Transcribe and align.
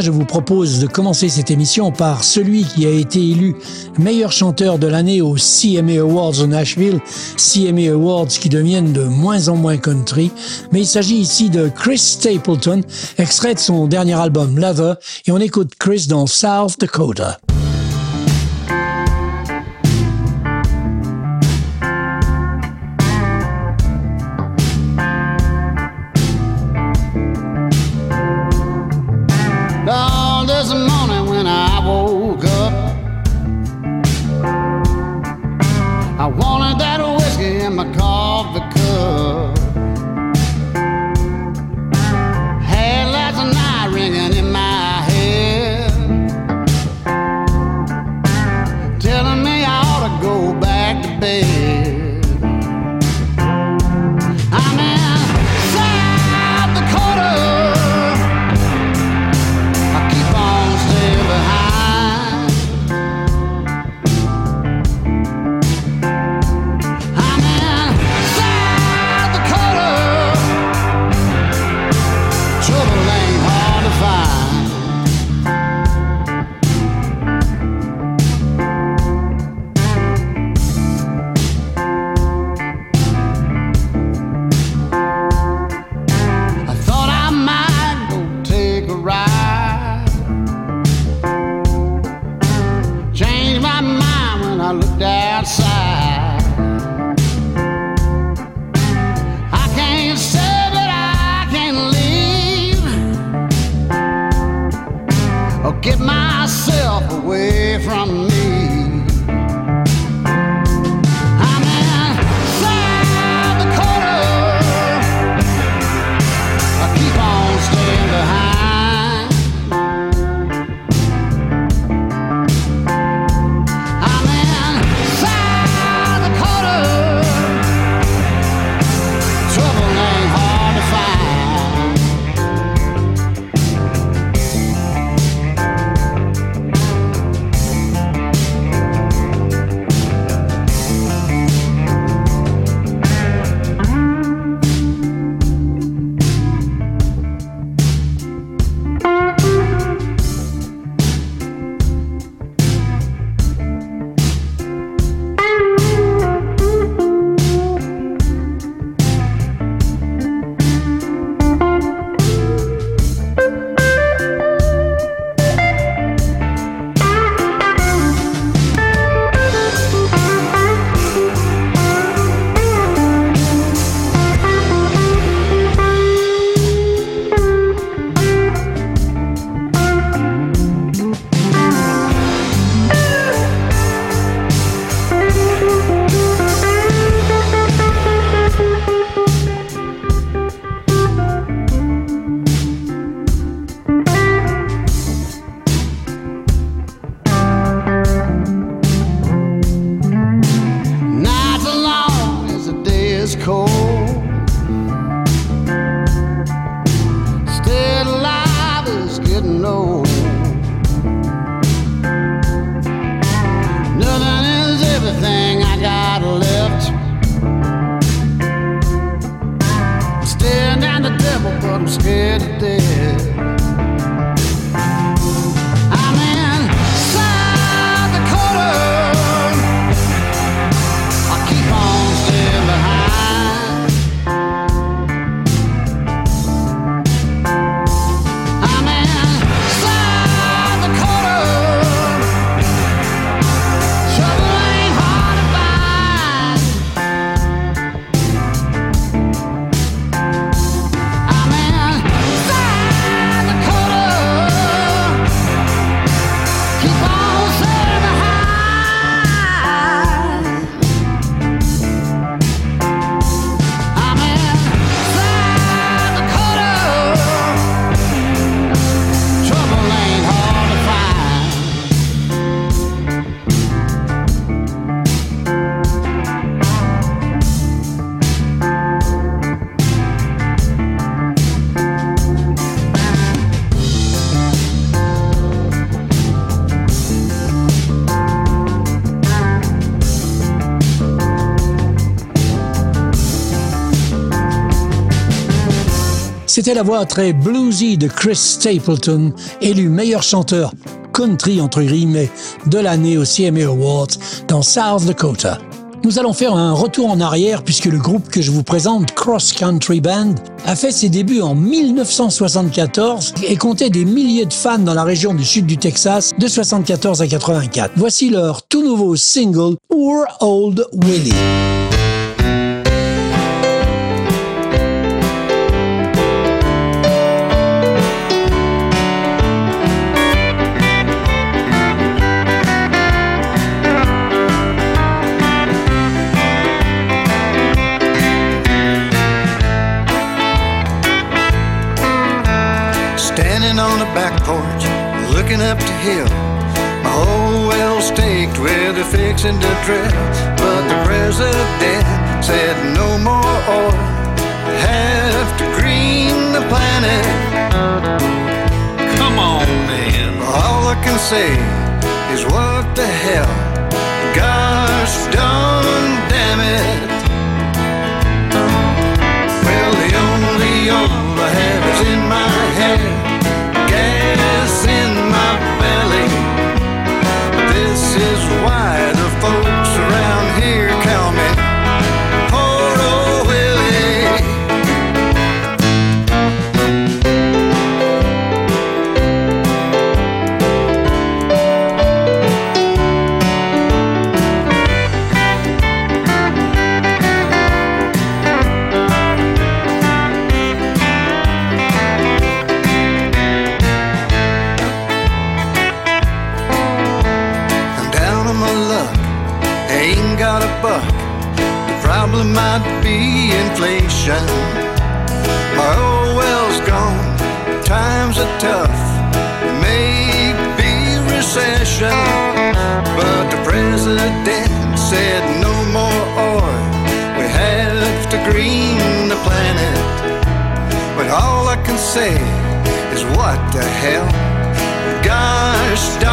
Je 0.00 0.10
vous 0.10 0.24
propose 0.24 0.80
de 0.80 0.86
commencer 0.86 1.28
cette 1.28 1.50
émission 1.50 1.92
par 1.92 2.24
celui 2.24 2.64
qui 2.64 2.86
a 2.86 2.90
été 2.90 3.18
élu 3.18 3.56
meilleur 3.98 4.32
chanteur 4.32 4.78
de 4.78 4.86
l'année 4.86 5.22
aux 5.22 5.36
CMA 5.36 6.00
Awards 6.00 6.32
de 6.32 6.46
Nashville, 6.46 7.00
CMA 7.36 7.92
Awards 7.92 8.28
qui 8.28 8.48
deviennent 8.48 8.92
de 8.92 9.04
moins 9.04 9.48
en 9.48 9.56
moins 9.56 9.76
country. 9.76 10.30
Mais 10.72 10.80
il 10.80 10.86
s'agit 10.86 11.16
ici 11.16 11.50
de 11.50 11.68
Chris 11.68 11.98
Stapleton, 11.98 12.82
extrait 13.18 13.54
de 13.54 13.58
son 13.58 13.86
dernier 13.86 14.14
album 14.14 14.58
Lover, 14.58 14.94
et 15.26 15.32
on 15.32 15.38
écoute 15.38 15.72
Chris 15.78 16.06
dans 16.08 16.26
South 16.26 16.78
Dakota. 16.78 17.38
C'était 296.56 296.72
la 296.72 296.82
voix 296.82 297.04
très 297.04 297.34
bluesy 297.34 297.98
de 297.98 298.08
Chris 298.08 298.34
Stapleton, 298.34 299.34
élu 299.60 299.90
meilleur 299.90 300.22
chanteur 300.22 300.72
country 301.12 301.60
entre 301.60 301.82
guillemets 301.82 302.30
de 302.64 302.78
l'année 302.78 303.18
au 303.18 303.24
CMA 303.24 303.66
Awards 303.66 304.16
dans 304.48 304.62
South 304.62 305.04
Dakota. 305.04 305.58
Nous 306.02 306.18
allons 306.18 306.32
faire 306.32 306.54
un 306.54 306.72
retour 306.72 307.10
en 307.10 307.20
arrière 307.20 307.62
puisque 307.62 307.84
le 307.84 307.98
groupe 307.98 308.30
que 308.30 308.40
je 308.40 308.50
vous 308.50 308.62
présente, 308.62 309.12
Cross 309.12 309.52
Country 309.52 310.00
Band, 310.00 310.34
a 310.64 310.74
fait 310.76 310.92
ses 310.92 311.10
débuts 311.10 311.42
en 311.42 311.54
1974 311.54 313.34
et 313.46 313.56
comptait 313.58 313.90
des 313.90 314.06
milliers 314.06 314.46
de 314.46 314.54
fans 314.54 314.78
dans 314.78 314.94
la 314.94 315.04
région 315.04 315.34
du 315.34 315.44
sud 315.44 315.66
du 315.66 315.76
Texas 315.76 316.32
de 316.38 316.48
74 316.48 317.20
à 317.20 317.26
84. 317.26 317.92
Voici 317.96 318.30
leur 318.30 318.62
tout 318.62 318.82
nouveau 318.82 319.14
single 319.14 319.76
Poor 319.90 320.24
Old 320.40 320.86
Willie. 321.04 321.75
Fixing 349.36 349.60
to 349.60 349.68
drill. 349.84 350.10
But 350.56 350.88
the 350.88 351.04
president 351.04 352.44
said 352.44 352.76
no 352.94 353.18
more 353.18 353.56
oil. 353.68 353.92
Have 354.88 355.58
to 355.58 355.64
green 355.78 356.52
the 356.52 356.64
planet. 356.70 357.24
Come 359.18 359.38
on, 359.38 359.66
man. 359.88 360.40
All 360.42 360.88
I 360.88 360.96
can 361.04 361.18
say 361.18 361.52
is 362.34 362.44
what 362.46 362.96
the 362.96 363.06
hell. 363.06 363.52
Gosh 364.34 365.34
darn 365.34 365.75
ocean. 414.26 414.46
My 415.76 415.94
old 415.98 416.36
well's 416.36 416.80
gone, 416.80 417.36
times 417.84 418.38
are 418.38 418.58
tough, 418.58 419.00
maybe 419.80 421.18
recession. 421.34 422.10
But 423.16 423.50
the 423.50 423.62
president 423.64 424.98
said 424.98 425.42
no 425.60 425.72
more 425.92 426.22
oil, 426.38 426.82
we 427.38 427.46
have 427.48 428.28
to 428.30 428.38
green 428.50 429.28
the 429.28 429.36
planet. 429.46 429.98
But 431.16 431.28
all 431.30 431.68
I 431.68 431.76
can 431.84 431.98
say 431.98 432.34
is 433.14 433.22
what 433.36 433.58
the 433.72 433.84
hell, 433.84 434.28
gosh 435.22 436.25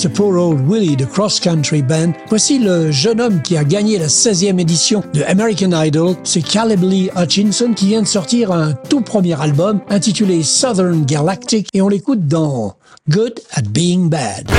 ce 0.00 0.08
Poor 0.08 0.32
Old 0.34 0.66
Willie 0.66 0.96
de 0.96 1.04
Cross 1.04 1.40
Country 1.40 1.82
Band, 1.82 2.12
voici 2.30 2.58
le 2.58 2.90
jeune 2.90 3.20
homme 3.20 3.42
qui 3.42 3.58
a 3.58 3.64
gagné 3.64 3.98
la 3.98 4.06
16e 4.06 4.58
édition 4.58 5.04
de 5.12 5.22
American 5.24 5.72
Idol, 5.72 6.16
c'est 6.24 6.40
Caleb 6.40 6.82
Lee 6.82 7.10
Hutchinson 7.14 7.74
qui 7.76 7.88
vient 7.88 8.00
de 8.00 8.06
sortir 8.06 8.50
un 8.50 8.72
tout 8.72 9.02
premier 9.02 9.38
album 9.38 9.80
intitulé 9.90 10.42
Southern 10.42 11.04
Galactic 11.04 11.68
et 11.74 11.82
on 11.82 11.88
l'écoute 11.88 12.26
dans 12.26 12.76
Good 13.10 13.40
at 13.52 13.60
Being 13.68 14.08
Bad. 14.08 14.50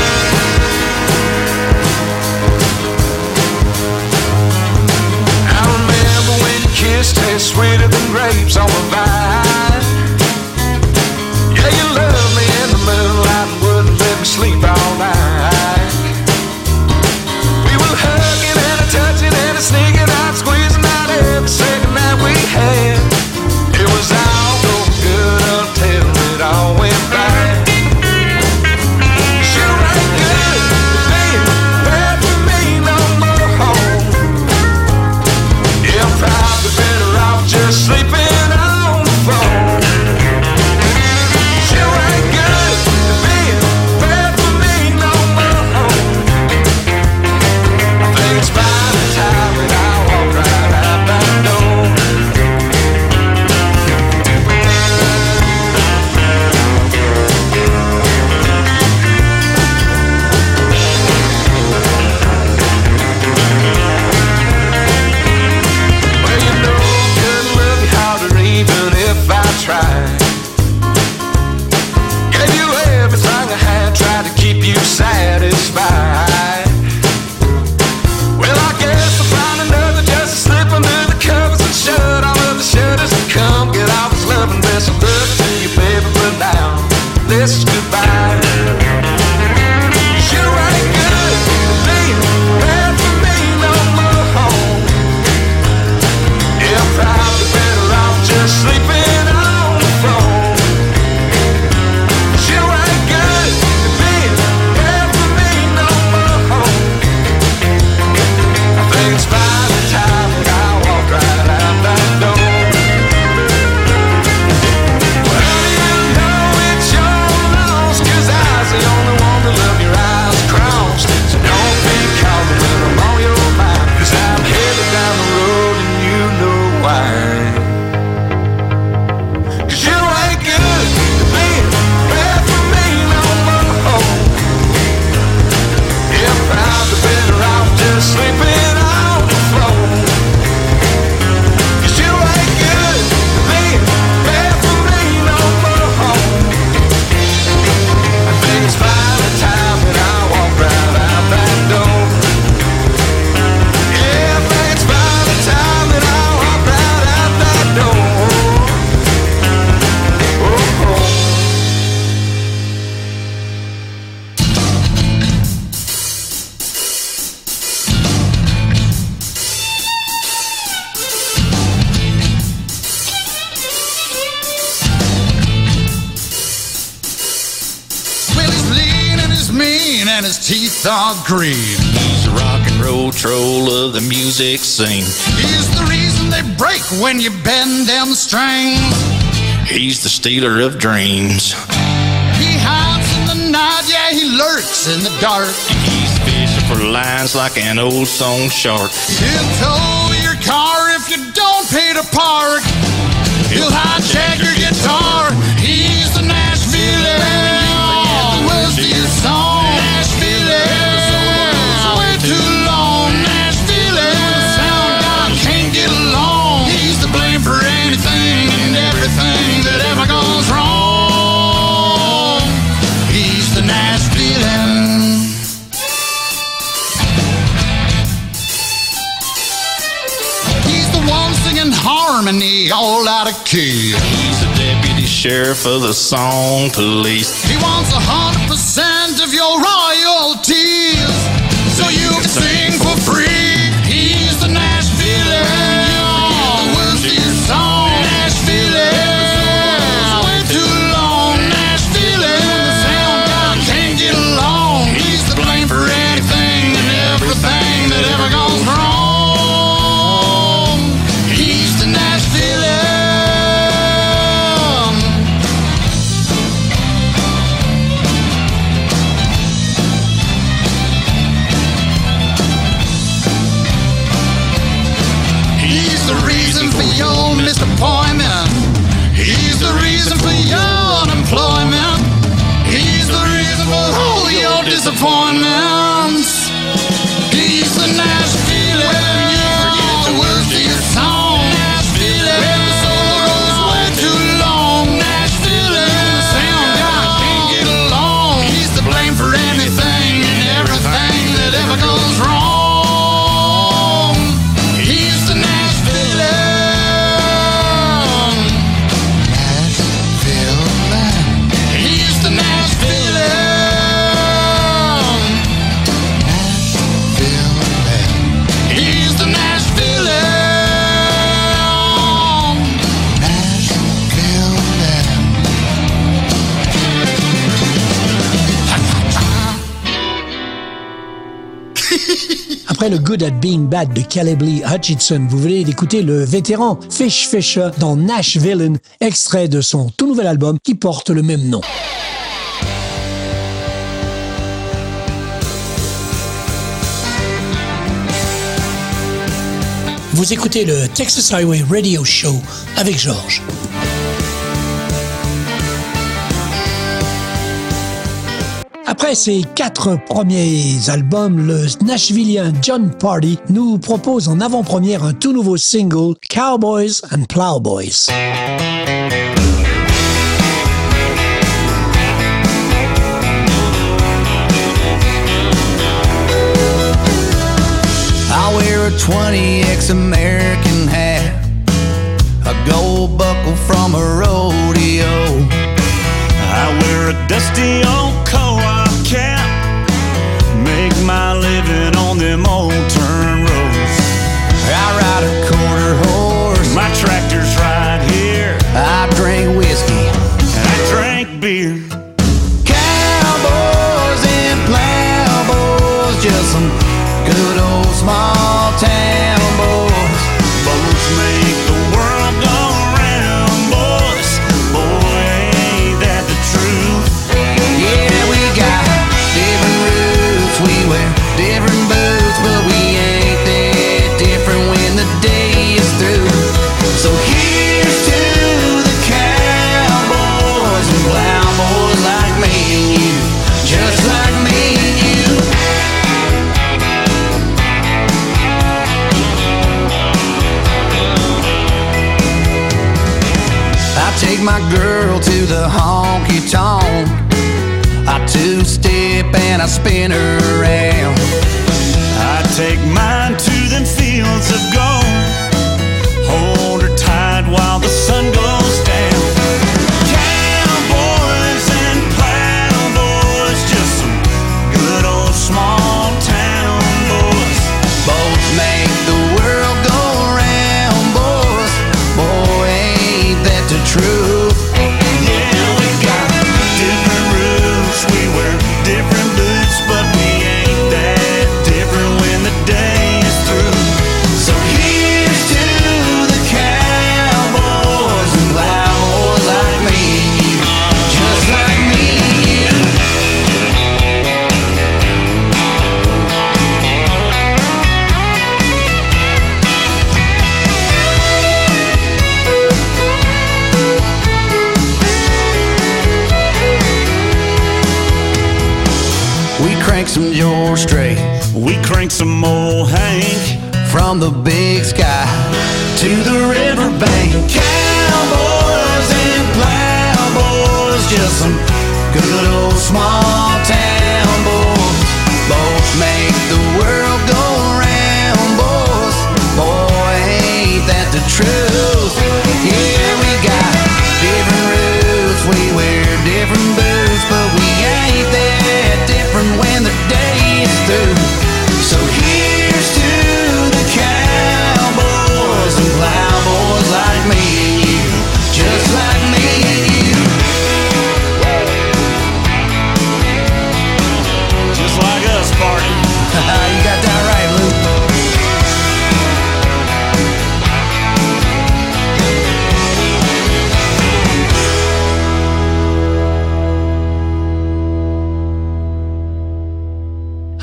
Green. 181.25 181.77
He's 181.77 182.27
a 182.27 182.31
rock 182.31 182.61
and 182.65 182.83
roll 182.83 183.11
troll 183.11 183.71
of 183.71 183.93
the 183.93 184.01
music 184.01 184.59
scene. 184.59 185.05
He's 185.37 185.69
the 185.75 185.85
reason 185.89 186.29
they 186.29 186.41
break 186.57 186.81
when 187.01 187.19
you 187.19 187.31
bend 187.43 187.87
them 187.87 188.13
strings. 188.13 188.79
He's 189.67 190.03
the 190.03 190.09
stealer 190.09 190.61
of 190.61 190.79
dreams. 190.79 191.53
He 192.37 192.57
hides 192.57 193.07
in 193.17 193.25
the 193.27 193.51
night, 193.51 193.85
yeah, 193.87 194.11
he 194.11 194.25
lurks 194.37 194.87
in 194.87 195.03
the 195.03 195.13
dark. 195.21 195.53
He's 195.85 196.13
fishing 196.25 196.65
for 196.67 196.81
lines 196.83 197.35
like 197.35 197.57
an 197.57 197.79
old 197.79 198.07
song 198.07 198.49
shark. 198.49 198.91
He'll 198.91 199.51
tow 199.61 200.11
your 200.23 200.37
car 200.41 200.95
if 200.95 201.09
you 201.09 201.31
don't 201.33 201.67
pay 201.69 201.93
to 201.93 202.03
park. 202.15 202.63
He'll 203.51 203.71
hijack 203.71 204.39
your 204.39 204.55
guitar. 204.55 205.31
He's 205.59 205.90
singing 231.61 231.73
harmony 231.73 232.71
all 232.71 233.07
out 233.07 233.29
of 233.29 233.45
key. 233.45 233.93
He's 233.93 234.39
the 234.39 234.51
deputy 234.55 235.05
sheriff 235.05 235.65
of 235.65 235.81
the 235.81 235.93
song 235.93 236.69
police. 236.71 237.43
He 237.43 237.55
wants 237.57 237.91
a 237.91 237.99
hundred 237.99 238.49
percent 238.49 239.23
of 239.23 239.33
your 239.33 239.59
royalties, 239.61 241.11
so 241.77 241.87
you 241.89 242.09
can 242.09 242.29
sing 242.29 242.71
for 242.79 242.95
free. 243.01 243.60
Disappointments. 284.83 286.30
Après 332.81 332.89
le 332.89 332.97
Good 332.97 333.21
at 333.21 333.29
Being 333.29 333.67
Bad 333.67 333.93
de 333.93 334.01
Caleb 334.01 334.41
Lee 334.41 334.63
Hutchinson, 334.65 335.27
vous 335.29 335.37
venez 335.37 335.63
d'écouter 335.63 336.01
le 336.01 336.23
vétéran 336.23 336.79
Fish 336.89 337.27
Fisher 337.27 337.69
dans 337.77 337.95
Nashville, 337.95 338.79
extrait 338.99 339.47
de 339.47 339.61
son 339.61 339.91
tout 339.95 340.07
nouvel 340.07 340.25
album 340.25 340.57
qui 340.63 340.73
porte 340.73 341.11
le 341.11 341.21
même 341.21 341.47
nom. 341.47 341.61
Vous 350.13 350.33
écoutez 350.33 350.65
le 350.65 350.87
Texas 350.87 351.31
Highway 351.31 351.63
Radio 351.69 352.03
Show 352.03 352.33
avec 352.77 352.97
Georges. 352.97 353.43
Après 358.91 359.15
ses 359.15 359.43
quatre 359.55 359.97
premiers 360.05 360.89
albums, 360.89 361.47
le 361.47 361.65
Nashvillien 361.81 362.51
John 362.61 362.91
Party 362.91 363.39
nous 363.47 363.77
propose 363.77 364.27
en 364.27 364.41
avant-première 364.41 365.05
un 365.05 365.13
tout 365.13 365.31
nouveau 365.31 365.55
single, 365.55 366.15
Cowboys 366.29 367.01
and 367.09 367.23
Plowboys. 367.29 368.09
I 378.29 378.53
wear 378.57 378.87
a 378.87 378.91
20x 378.91 379.89
American 379.89 380.89
hat, 380.89 381.31
a 382.45 382.53
gold 382.69 383.17
buckle 383.17 383.55
from 383.55 383.95
a 383.95 384.03
rodeo. 384.19 385.47
I 386.53 386.77
wear 386.81 387.11
a 387.11 387.27
dusty 387.29 387.87
old 387.87 388.27
coat. 388.27 388.50
can't 389.11 390.63
make 390.63 390.95
my 391.05 391.33
living 391.33 391.97
on 391.97 392.17
them 392.17 392.45
old 392.47 392.71
terms. 392.71 393.10
and 449.61 449.69
I 449.69 449.73
spin 449.73 450.11
her 450.11 450.37
around. 450.59 451.17
I 452.17 452.41
take 452.55 452.79
mine 452.93 453.37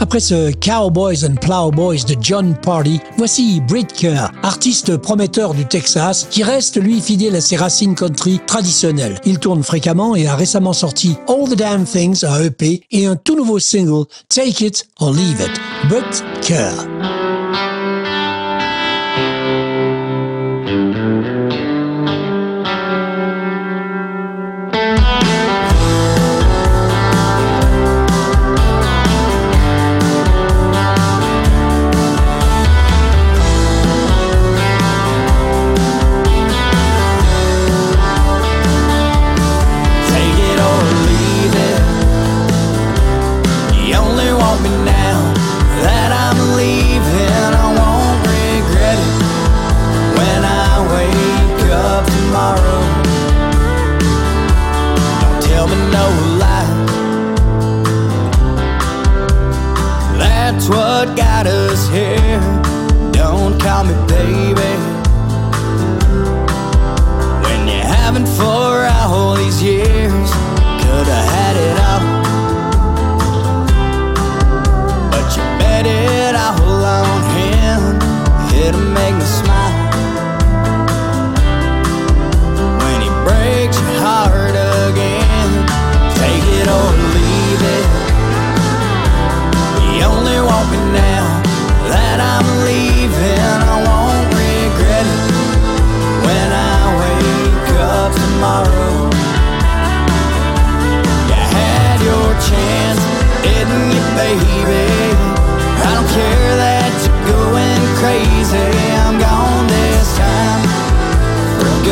Après 0.01 0.21
ce 0.21 0.53
Cowboys 0.53 1.25
and 1.25 1.35
Plowboys 1.41 2.05
de 2.05 2.17
John 2.21 2.55
Party, 2.63 3.01
voici 3.17 3.61
Britker, 3.67 4.29
artiste 4.43 4.97
prometteur 4.97 5.55
du 5.55 5.67
Texas, 5.67 6.29
qui 6.31 6.43
reste 6.45 6.81
lui 6.81 7.01
fidèle 7.01 7.35
à 7.35 7.41
ses 7.41 7.57
racines 7.57 7.97
country 7.97 8.41
traditionnelles. 8.47 9.21
Il 9.25 9.39
tourne 9.39 9.63
fréquemment 9.63 10.15
et 10.15 10.27
a 10.27 10.37
récemment 10.37 10.73
sorti 10.73 11.17
All 11.27 11.49
the 11.49 11.57
Damn 11.57 11.85
Things, 11.85 12.25
un 12.25 12.45
EP, 12.45 12.83
et 12.93 13.07
un 13.07 13.17
tout 13.17 13.37
nouveau 13.37 13.59
single, 13.59 14.05
Take 14.29 14.65
It 14.65 14.87
or 15.01 15.13
Leave 15.13 15.41
It, 15.41 15.61
Britker. 15.89 17.28
what 60.99 61.17
got 61.17 61.47
us 61.47 61.89
here. 61.91 62.18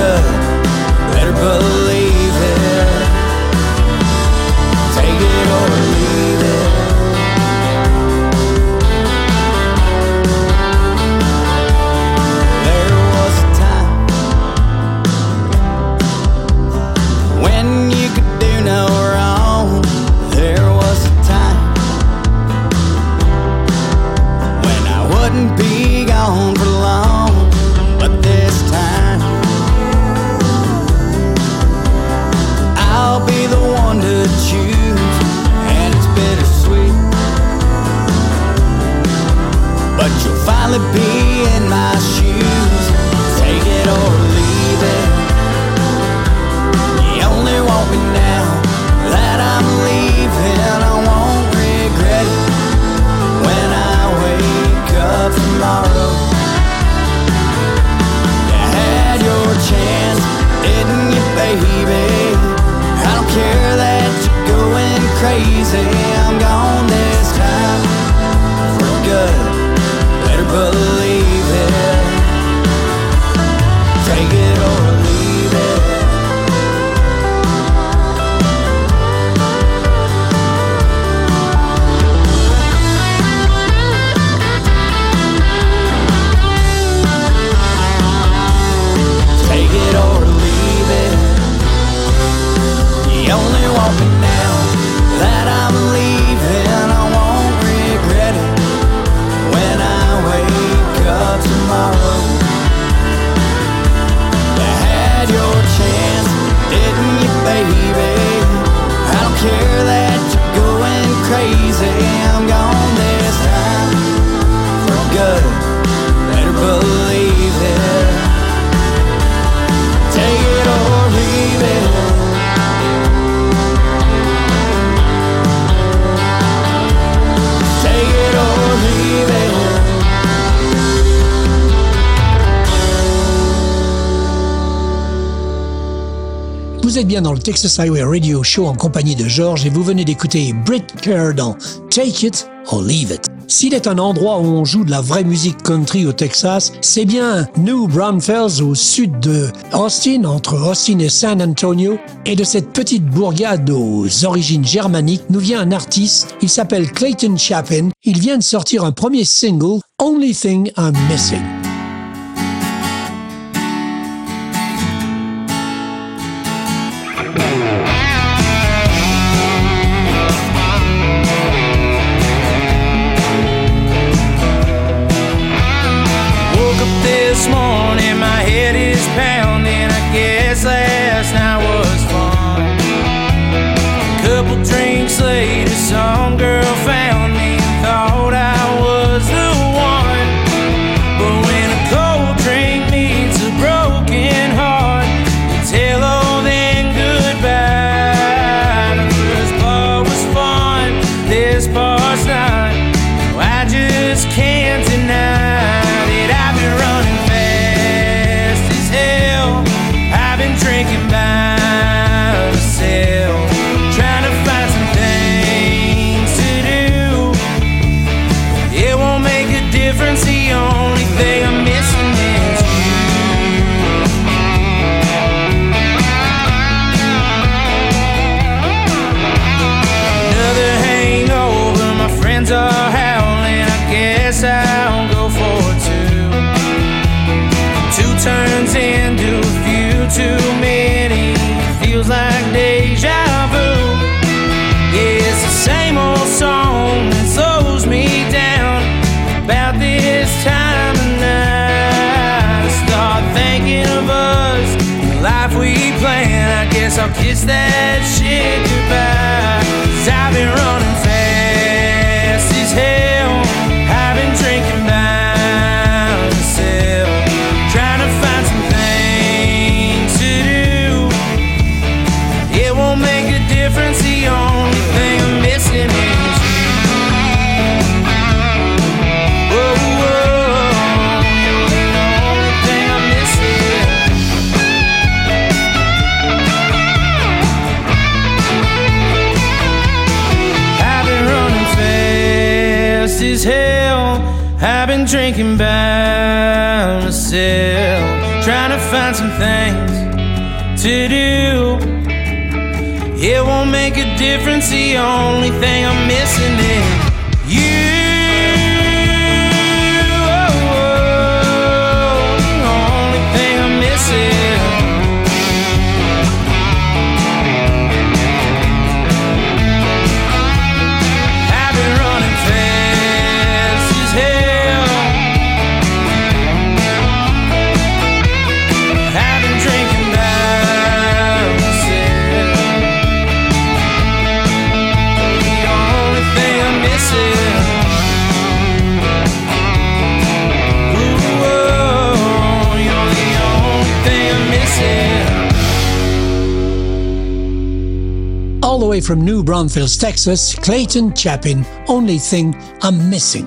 Better 0.07 1.33
believe 1.33 1.96
dans 137.21 137.33
le 137.33 137.39
Texas 137.39 137.79
Highway 137.79 138.03
Radio 138.03 138.43
Show 138.43 138.67
en 138.67 138.75
compagnie 138.75 139.15
de 139.15 139.27
George 139.27 139.65
et 139.65 139.71
vous 139.71 139.83
venez 139.83 140.05
d'écouter 140.05 140.53
Britt 140.53 140.95
Kerr 141.01 141.35
dans 141.35 141.57
Take 141.91 142.27
It 142.27 142.49
or 142.67 142.83
Leave 142.83 143.13
It. 143.13 143.27
S'il 143.49 143.75
est 143.75 143.87
un 143.87 143.99
endroit 143.99 144.39
où 144.39 144.45
on 144.45 144.65
joue 144.65 144.85
de 144.85 144.91
la 144.91 145.01
vraie 145.01 145.25
musique 145.25 145.63
country 145.63 146.05
au 146.05 146.13
Texas, 146.13 146.73
c'est 146.81 147.05
bien 147.05 147.47
New 147.57 147.87
Braunfels 147.87 148.61
au 148.63 148.75
sud 148.75 149.19
de 149.21 149.49
Austin, 149.73 150.25
entre 150.25 150.55
Austin 150.55 150.99
et 150.99 151.09
San 151.09 151.41
Antonio. 151.41 151.97
Et 152.27 152.37
de 152.37 152.45
cette 152.45 152.73
petite 152.73 153.05
bourgade 153.05 153.71
aux 153.71 154.25
origines 154.25 154.67
germaniques 154.67 155.25
nous 155.31 155.41
vient 155.41 155.61
un 155.61 155.73
artiste, 155.73 156.35
il 156.43 156.49
s'appelle 156.49 156.91
Clayton 156.91 157.37
Chapin. 157.37 157.91
Il 158.05 158.19
vient 158.19 158.39
de 158.39 158.43
sortir 158.43 158.85
un 158.85 158.93
premier 158.93 159.25
single, 159.25 159.81
Only 160.01 160.35
Thing 160.35 160.71
I'm 160.77 160.97
Missing. 161.09 161.66
sitting 295.57 295.59
by 295.59 297.01
myself, 297.05 298.45
trying 298.45 298.71
to 298.71 298.79
find 298.91 299.17
some 299.17 299.31
things 299.39 300.83
to 300.83 301.09
do. 301.09 301.79
It 303.19 303.43
won't 303.43 303.71
make 303.71 303.97
a 303.97 304.17
difference, 304.19 304.69
the 304.71 304.99
only 304.99 305.51
thing 305.51 305.87
I'm 305.87 306.07
missing 306.07 306.59
is. 306.59 306.96
New 349.17 349.43
Braunfels, 349.43 349.99
Texas, 349.99 350.55
Clayton 350.63 351.13
Chapin, 351.15 351.63
Only 351.89 352.19
Thing 352.19 352.55
I'm 352.83 352.97
Missing. 353.09 353.47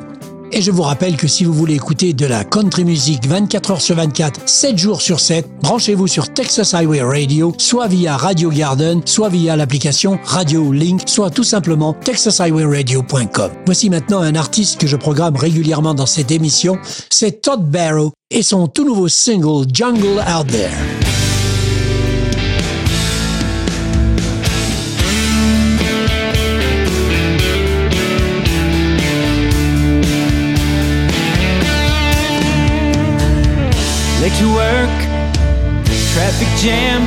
Et 0.52 0.62
je 0.62 0.72
vous 0.72 0.82
rappelle 0.82 1.16
que 1.16 1.28
si 1.28 1.44
vous 1.44 1.54
voulez 1.54 1.76
écouter 1.76 2.14
de 2.14 2.26
la 2.26 2.44
country 2.44 2.84
music 2.84 3.28
24 3.28 3.72
heures 3.72 3.82
sur 3.82 3.96
24, 3.96 4.48
7 4.50 4.78
jours 4.78 5.02
sur 5.02 5.20
7, 5.20 5.48
branchez-vous 5.62 6.08
sur 6.08 6.34
Texas 6.34 6.74
Highway 6.74 7.02
Radio, 7.02 7.54
soit 7.58 7.88
via 7.88 8.18
Radio 8.18 8.50
Garden, 8.50 9.02
soit 9.06 9.30
via 9.30 9.56
l'application 9.56 10.20
Radio 10.24 10.72
Link, 10.72 11.02
soit 11.06 11.30
tout 11.30 11.44
simplement 11.44 11.94
texashighwayradio.com. 11.94 13.52
Voici 13.66 13.90
maintenant 13.90 14.22
un 14.22 14.36
artiste 14.36 14.80
que 14.80 14.88
je 14.88 14.96
programme 14.96 15.36
régulièrement 15.36 15.94
dans 15.94 16.08
cette 16.08 16.32
émission, 16.32 16.78
c'est 17.10 17.42
Todd 17.42 17.70
Barrow 17.70 18.12
et 18.32 18.42
son 18.42 18.68
tout 18.68 18.86
nouveau 18.86 19.08
single 19.08 19.68
Jungle 19.72 20.24
Out 20.28 20.48
There. 20.48 20.99
Late 34.30 34.40
to 34.42 34.54
work, 34.54 35.00
traffic 36.14 36.48
jam. 36.62 37.02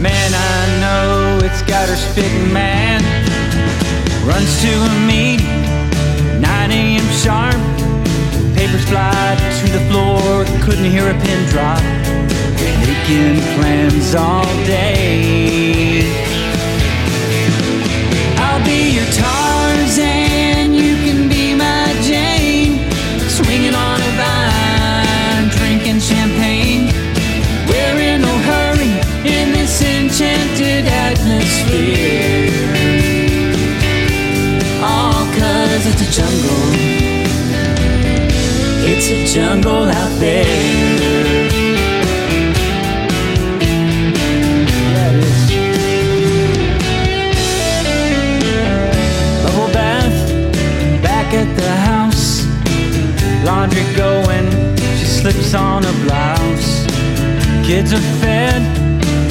Man, 0.00 0.32
I 0.32 0.80
know 0.80 1.44
it's 1.44 1.62
got 1.62 1.88
her 1.88 1.96
spitting 1.96 2.52
mad. 2.52 3.02
Runs 4.24 4.60
to 4.62 4.68
a 4.68 5.06
meeting, 5.06 5.44
9 6.40 6.70
a.m. 6.70 7.08
sharp. 7.22 7.56
Papers 8.54 8.84
fly 8.84 9.36
to 9.60 9.72
the 9.72 9.80
floor, 9.90 10.44
couldn't 10.62 10.88
hear 10.88 11.10
a 11.10 11.18
pin 11.24 11.48
drop. 11.48 11.82
Making 12.86 13.40
plans 13.56 14.14
all 14.14 14.46
day. 14.64 15.87
Jungle. 36.10 36.70
It's 38.90 39.10
a 39.10 39.26
jungle 39.26 39.84
out 39.84 40.18
there. 40.18 40.44
Bubble 49.42 49.72
bath, 49.74 51.02
back 51.02 51.34
at 51.34 51.54
the 51.56 51.70
house. 51.88 52.46
Laundry 53.44 53.84
going, 53.94 54.50
she 54.96 55.04
slips 55.04 55.54
on 55.54 55.84
a 55.84 55.92
blouse. 56.04 56.86
Kids 57.66 57.92
are 57.92 58.06
fed, 58.20 58.62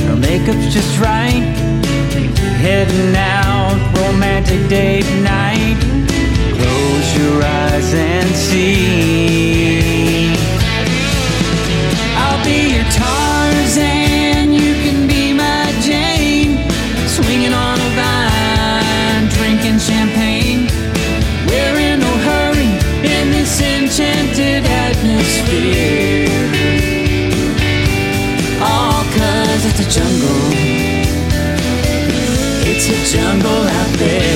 her 0.08 0.16
makeup's 0.16 0.72
just 0.72 1.00
right. 1.00 1.42
Heading 2.62 3.16
out, 3.16 3.78
romantic 3.98 4.68
date 4.70 5.06
night. 5.22 5.97
Your 7.18 7.44
eyes 7.44 7.94
and 7.94 8.30
see. 8.36 8.78
I'll 12.16 12.44
be 12.46 12.76
your 12.76 12.88
Tarzan, 12.92 14.54
you 14.54 14.74
can 14.84 15.08
be 15.08 15.34
my 15.34 15.74
Jane. 15.82 16.58
Swinging 17.08 17.54
on 17.54 17.80
a 17.80 17.90
vine, 17.98 19.28
drinking 19.38 19.80
champagne. 19.80 20.68
We're 21.48 21.80
in 21.90 22.00
no 22.02 22.14
hurry 22.28 22.72
in 23.16 23.32
this 23.32 23.62
enchanted 23.62 24.66
atmosphere. 24.66 26.28
All 28.62 29.04
cause 29.18 29.66
it's 29.70 29.80
a 29.86 29.90
jungle. 29.90 30.44
It's 32.70 32.88
a 32.90 32.98
jungle 33.18 33.64
out 33.80 33.94
there. 33.98 34.27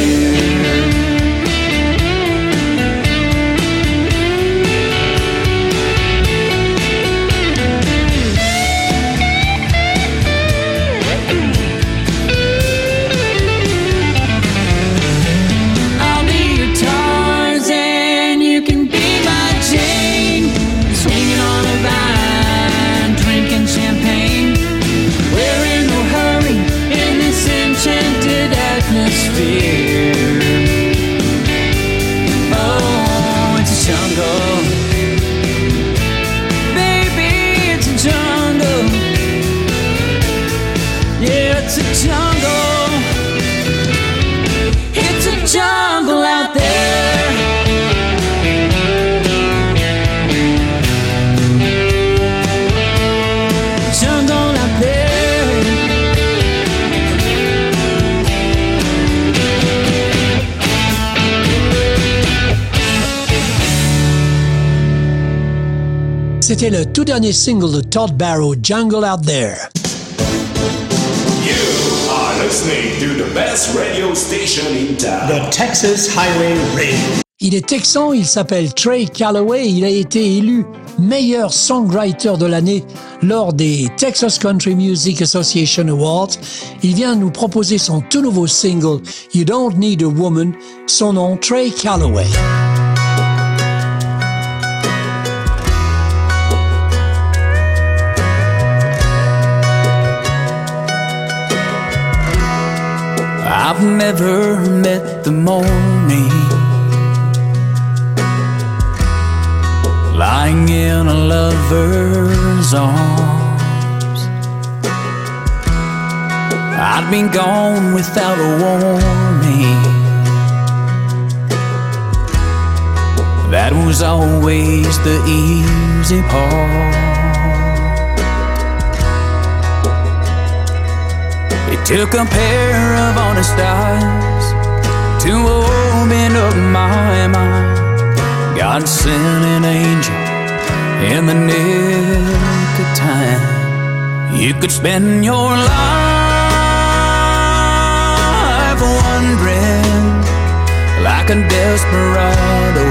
C'était 66.52 66.70
le 66.70 66.86
tout 66.86 67.06
dernier 67.06 67.32
single 67.32 67.72
de 67.72 67.80
Todd 67.80 68.12
Barrow, 68.12 68.56
Jungle 68.62 69.06
Out 69.06 69.26
There. 69.26 69.70
You 71.46 71.56
are 72.12 72.44
listening 72.44 73.00
to 73.00 73.24
the 73.24 73.34
best 73.34 73.74
radio 73.74 74.14
station 74.14 74.66
in 74.76 74.98
town. 74.98 75.30
The 75.30 75.50
Texas 75.50 76.14
Highway 76.14 76.58
Radio. 76.76 77.22
Il 77.40 77.56
est 77.56 77.66
texan, 77.66 78.12
il 78.12 78.26
s'appelle 78.26 78.74
Trey 78.74 79.06
Calloway, 79.06 79.70
il 79.70 79.86
a 79.86 79.90
été 79.90 80.40
élu 80.40 80.66
meilleur 81.00 81.54
songwriter 81.54 82.34
de 82.38 82.48
l'année 82.48 82.84
lors 83.22 83.54
des 83.54 83.88
Texas 83.96 84.38
Country 84.38 84.76
Music 84.76 85.22
Association 85.22 85.88
Awards. 85.88 86.32
Il 86.84 86.96
vient 86.96 87.16
nous 87.16 87.32
proposer 87.32 87.78
son 87.78 88.02
tout 88.02 88.22
nouveau 88.22 88.46
single 88.46 89.00
You 89.34 89.46
Don't 89.46 89.78
Need 89.78 90.04
a 90.04 90.08
Woman, 90.08 90.52
son 90.86 91.14
nom 91.14 91.38
Trey 91.38 91.70
Calloway. 91.70 92.28
I've 103.74 103.84
never 103.84 104.60
met 104.70 105.24
the 105.24 105.32
morning 105.32 106.30
lying 110.14 110.68
in 110.68 111.08
a 111.08 111.14
lover's 111.14 112.74
arms. 112.74 114.20
I'd 116.94 117.08
been 117.10 117.32
gone 117.32 117.94
without 117.94 118.38
a 118.38 118.52
warning. 118.62 119.82
That 123.52 123.72
was 123.72 124.02
always 124.02 125.00
the 125.06 125.18
easy 125.26 126.22
part. 126.24 127.11
Took 131.98 132.14
a 132.14 132.24
pair 132.26 132.96
of 133.06 133.18
honest 133.18 133.58
eyes 133.58 134.46
to 135.24 135.32
open 135.32 136.36
up 136.38 136.56
my 136.56 137.28
mind. 137.28 137.78
God 138.58 138.88
sent 138.88 139.44
an 139.56 139.66
angel 139.66 140.16
in 141.14 141.26
the 141.26 141.34
nick 141.34 142.80
of 142.84 142.90
time. 142.96 143.44
You 144.34 144.54
could 144.54 144.72
spend 144.72 145.26
your 145.26 145.50
life 145.50 145.92
wondering 149.04 150.24
like 151.04 151.30
a 151.30 151.36
desperado. 151.52 152.88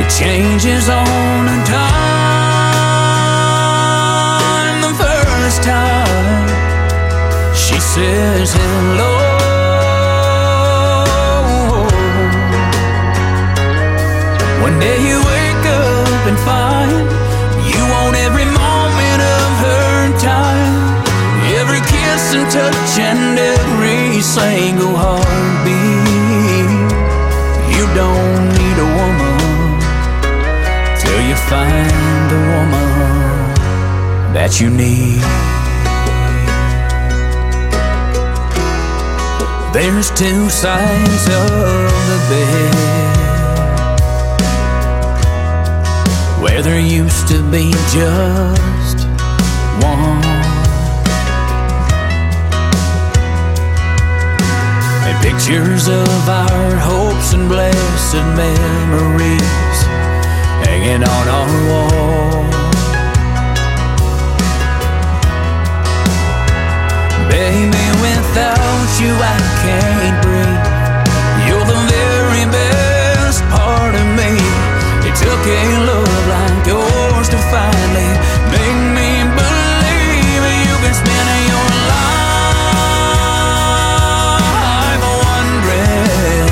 It 0.00 0.08
changes 0.08 0.88
on 0.88 1.48
a 1.48 1.64
dime 1.66 2.09
time 5.62 6.10
says 7.94 8.52
hello. 8.52 9.14
One 14.62 14.78
day 14.78 14.98
you 15.08 15.18
wake 15.18 15.66
up 15.66 16.22
and 16.30 16.38
find 16.50 16.92
you 17.72 17.82
want 17.94 18.14
every 18.26 18.44
moment 18.44 19.20
of 19.38 19.50
her 19.66 20.18
time, 20.20 21.02
every 21.58 21.82
kiss 21.92 22.34
and 22.36 22.46
touch 22.50 22.92
and 23.10 23.38
every 23.38 24.20
single 24.20 24.94
heartbeat. 25.02 26.70
You 27.74 27.84
don't 28.00 28.44
need 28.58 28.76
a 28.86 28.90
woman 29.00 29.80
till 31.00 31.20
you 31.28 31.36
find 31.50 32.09
that 34.40 34.58
you 34.58 34.70
need. 34.70 35.20
There's 39.74 40.08
two 40.12 40.48
sides 40.48 41.24
of 41.28 41.50
the 42.08 42.18
bed 42.30 42.74
where 46.40 46.62
there 46.62 46.80
used 46.80 47.28
to 47.28 47.38
be 47.50 47.70
just 47.92 48.98
one. 49.84 50.24
And 55.04 55.16
pictures 55.20 55.86
of 55.88 56.28
our 56.28 56.76
hopes 56.76 57.34
and 57.34 57.46
blessed 57.46 58.24
memories 58.40 59.78
hanging 60.64 61.04
on 61.04 61.28
our 61.28 61.52
wall. 61.68 62.59
Baby, 67.30 67.86
without 68.02 68.90
you 68.98 69.14
I 69.14 69.38
can't 69.62 70.18
breathe. 70.20 70.66
You're 71.46 71.62
the 71.64 71.80
very 71.94 72.44
best 72.50 73.40
part 73.54 73.94
of 73.94 74.06
me. 74.18 74.34
It 75.06 75.14
took 75.14 75.42
a 75.46 75.62
love 75.86 76.26
like 76.34 76.66
yours 76.66 77.28
to 77.30 77.38
finally 77.54 78.10
make 78.50 78.80
me 78.98 79.10
believe 79.38 80.44
you 80.66 80.74
your 81.50 81.68
life 81.94 82.20
wondering 85.22 86.50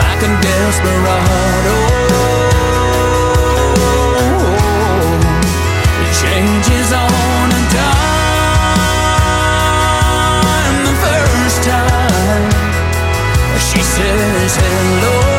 like 0.00 0.20
a 0.24 0.30
desperado. 0.40 1.89
She 14.00 14.48
says 14.48 14.56
hello. 14.56 15.29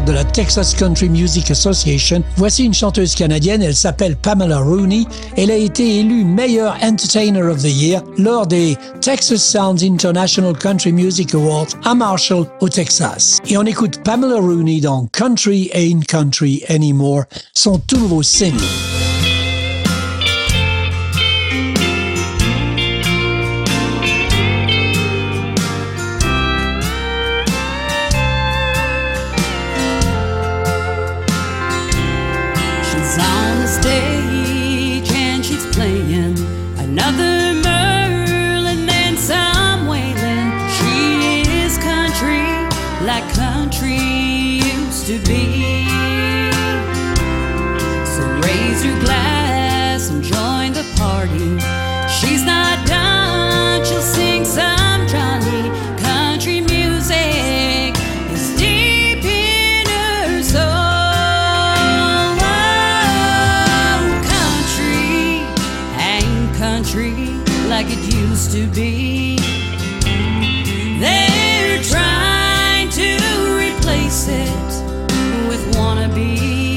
De 0.00 0.12
la 0.12 0.24
Texas 0.24 0.74
Country 0.74 1.08
Music 1.08 1.50
Association, 1.50 2.22
voici 2.36 2.64
une 2.64 2.72
chanteuse 2.72 3.14
canadienne, 3.14 3.62
elle 3.62 3.74
s'appelle 3.74 4.16
Pamela 4.16 4.60
Rooney. 4.60 5.06
Elle 5.36 5.50
a 5.50 5.56
été 5.56 6.00
élue 6.00 6.24
meilleure 6.24 6.76
Entertainer 6.82 7.42
of 7.42 7.62
the 7.62 7.70
Year 7.70 8.02
lors 8.16 8.46
des 8.46 8.76
Texas 9.00 9.42
Sounds 9.42 9.82
International 9.82 10.56
Country 10.56 10.92
Music 10.92 11.34
Awards 11.34 11.68
à 11.84 11.94
Marshall, 11.94 12.46
au 12.60 12.68
Texas. 12.68 13.38
Et 13.46 13.58
on 13.58 13.64
écoute 13.64 14.02
Pamela 14.02 14.36
Rooney 14.36 14.80
dans 14.80 15.06
Country 15.12 15.70
Ain't 15.74 16.06
Country 16.06 16.62
Anymore, 16.68 17.24
son 17.52 17.78
tout 17.78 17.98
nouveau 17.98 18.22
single. 18.22 18.91
like 67.72 67.86
it 67.88 68.14
used 68.14 68.52
to 68.52 68.66
be. 68.66 69.38
They're 71.00 71.82
trying 71.82 72.90
to 72.90 73.08
replace 73.64 74.28
it 74.28 74.68
with 75.48 75.62
wannabes. 75.74 76.71